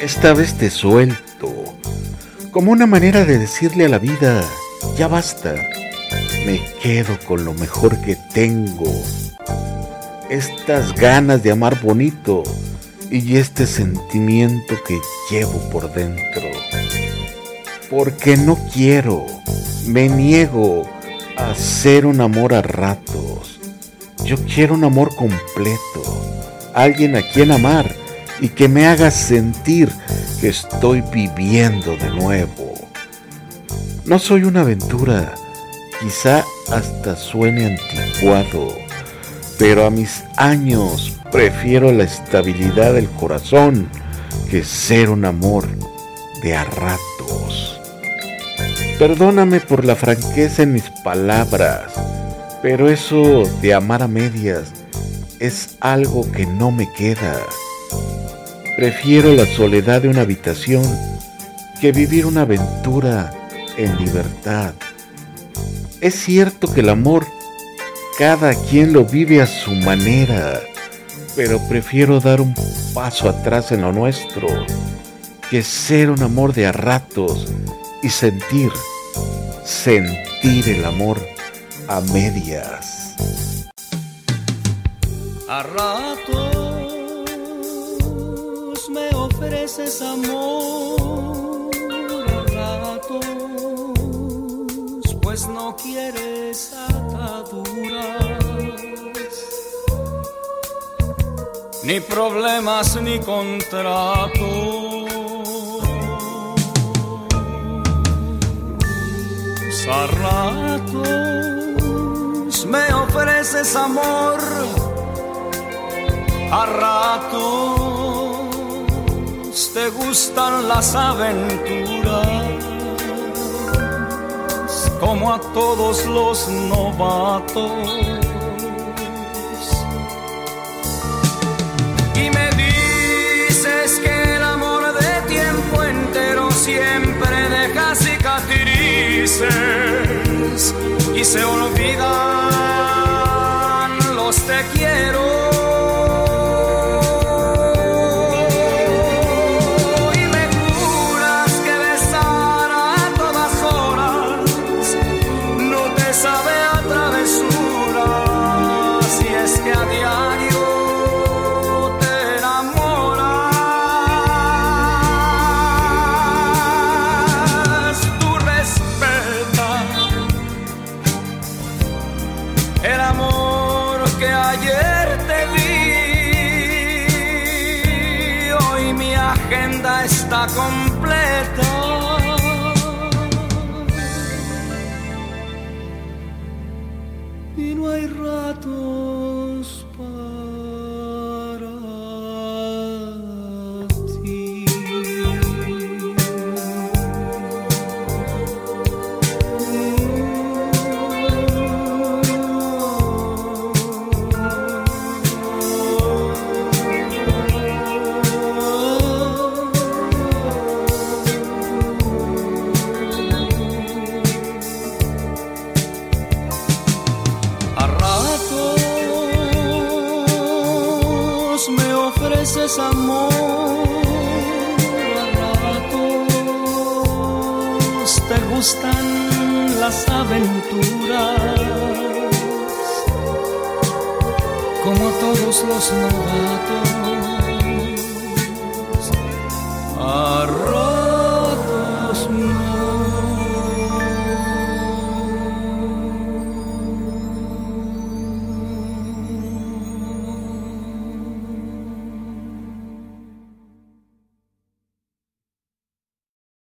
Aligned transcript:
Esta 0.00 0.32
vez 0.32 0.54
te 0.54 0.70
suelto, 0.70 1.76
como 2.52 2.70
una 2.70 2.86
manera 2.86 3.24
de 3.24 3.36
decirle 3.36 3.86
a 3.86 3.88
la 3.88 3.98
vida, 3.98 4.44
ya 4.96 5.08
basta, 5.08 5.56
me 6.46 6.60
quedo 6.80 7.18
con 7.26 7.44
lo 7.44 7.52
mejor 7.52 8.00
que 8.02 8.16
tengo. 8.32 8.92
Estas 10.30 10.94
ganas 10.94 11.42
de 11.42 11.50
amar 11.50 11.82
bonito 11.82 12.44
y 13.10 13.38
este 13.38 13.66
sentimiento 13.66 14.76
que 14.86 15.00
llevo 15.32 15.58
por 15.68 15.92
dentro. 15.92 16.48
Porque 17.90 18.36
no 18.36 18.56
quiero, 18.72 19.26
me 19.88 20.08
niego 20.08 20.88
a 21.36 21.50
hacer 21.50 22.06
un 22.06 22.20
amor 22.20 22.54
a 22.54 22.62
ratos. 22.62 23.58
Yo 24.24 24.36
quiero 24.44 24.74
un 24.74 24.84
amor 24.84 25.12
completo, 25.16 26.38
alguien 26.72 27.16
a 27.16 27.22
quien 27.22 27.50
amar 27.50 27.92
y 28.40 28.48
que 28.50 28.68
me 28.68 28.86
haga 28.86 29.10
sentir 29.10 29.90
que 30.40 30.48
estoy 30.48 31.02
viviendo 31.12 31.96
de 31.96 32.10
nuevo. 32.10 32.74
No 34.04 34.18
soy 34.18 34.44
una 34.44 34.60
aventura, 34.60 35.34
quizá 36.00 36.44
hasta 36.70 37.16
suene 37.16 37.66
anticuado, 37.66 38.68
pero 39.58 39.86
a 39.86 39.90
mis 39.90 40.24
años 40.36 41.18
prefiero 41.30 41.92
la 41.92 42.04
estabilidad 42.04 42.94
del 42.94 43.08
corazón 43.10 43.88
que 44.50 44.64
ser 44.64 45.10
un 45.10 45.24
amor 45.24 45.66
de 46.42 46.56
a 46.56 46.64
ratos. 46.64 47.80
Perdóname 48.98 49.60
por 49.60 49.84
la 49.84 49.94
franqueza 49.94 50.62
en 50.62 50.72
mis 50.72 50.90
palabras, 51.04 51.92
pero 52.62 52.88
eso 52.88 53.44
de 53.60 53.74
amar 53.74 54.02
a 54.02 54.08
medias 54.08 54.72
es 55.38 55.76
algo 55.80 56.30
que 56.32 56.46
no 56.46 56.70
me 56.70 56.90
queda. 56.92 57.38
Prefiero 58.78 59.32
la 59.32 59.44
soledad 59.44 60.02
de 60.02 60.08
una 60.08 60.20
habitación 60.20 60.84
que 61.80 61.90
vivir 61.90 62.26
una 62.26 62.42
aventura 62.42 63.32
en 63.76 63.96
libertad. 63.98 64.72
Es 66.00 66.14
cierto 66.14 66.72
que 66.72 66.82
el 66.82 66.88
amor 66.90 67.26
cada 68.20 68.54
quien 68.54 68.92
lo 68.92 69.04
vive 69.04 69.42
a 69.42 69.48
su 69.48 69.72
manera, 69.72 70.60
pero 71.34 71.58
prefiero 71.68 72.20
dar 72.20 72.40
un 72.40 72.54
paso 72.94 73.28
atrás 73.28 73.72
en 73.72 73.80
lo 73.80 73.90
nuestro 73.90 74.46
que 75.50 75.64
ser 75.64 76.08
un 76.08 76.22
amor 76.22 76.52
de 76.52 76.68
a 76.68 76.70
ratos 76.70 77.52
y 78.04 78.08
sentir, 78.08 78.70
sentir 79.64 80.68
el 80.68 80.84
amor 80.84 81.20
a 81.88 82.00
medias. 82.00 83.16
A 85.48 85.64
me 85.64 86.57
ofreces 89.68 90.00
amor 90.00 91.70
a 92.26 92.42
ratos, 92.54 93.26
pues 95.20 95.46
no 95.48 95.76
quieres 95.76 96.72
ataduras, 96.88 98.44
ni 101.84 102.00
problemas 102.00 102.98
ni 103.02 103.18
contratos. 103.20 104.56
A 109.90 110.06
ratos 110.06 111.06
me 112.66 112.94
ofreces 112.94 113.74
amor, 113.76 114.38
a 116.52 116.66
ratos 116.66 117.87
te 119.66 119.90
gustan 119.90 120.68
las 120.68 120.94
aventuras, 120.94 122.28
como 125.00 125.32
a 125.34 125.40
todos 125.52 126.06
los 126.06 126.48
novatos. 126.48 127.88
Y 132.14 132.30
me 132.30 132.50
dices 132.50 133.98
que 133.98 134.36
el 134.36 134.44
amor 134.44 134.94
de 134.94 135.22
tiempo 135.26 135.82
entero 135.82 136.52
siempre 136.52 137.48
deja 137.48 137.96
cicatrices 137.96 139.42
y 141.16 141.24
se 141.24 141.44
olvidan 141.44 142.37
está 180.04 180.46
completa. 180.48 181.62
Y 187.56 187.74
no 187.74 187.88
hay 187.88 188.06
ratos 189.58 189.84
ofreces 222.38 222.78
amor 222.78 223.32
a 225.18 225.24
ratos, 225.40 226.30
te 228.28 228.38
gustan 228.54 229.80
las 229.80 230.08
aventuras, 230.08 231.60
como 234.84 235.10
todos 235.20 235.64
los 235.64 235.92
novatos 235.92 237.27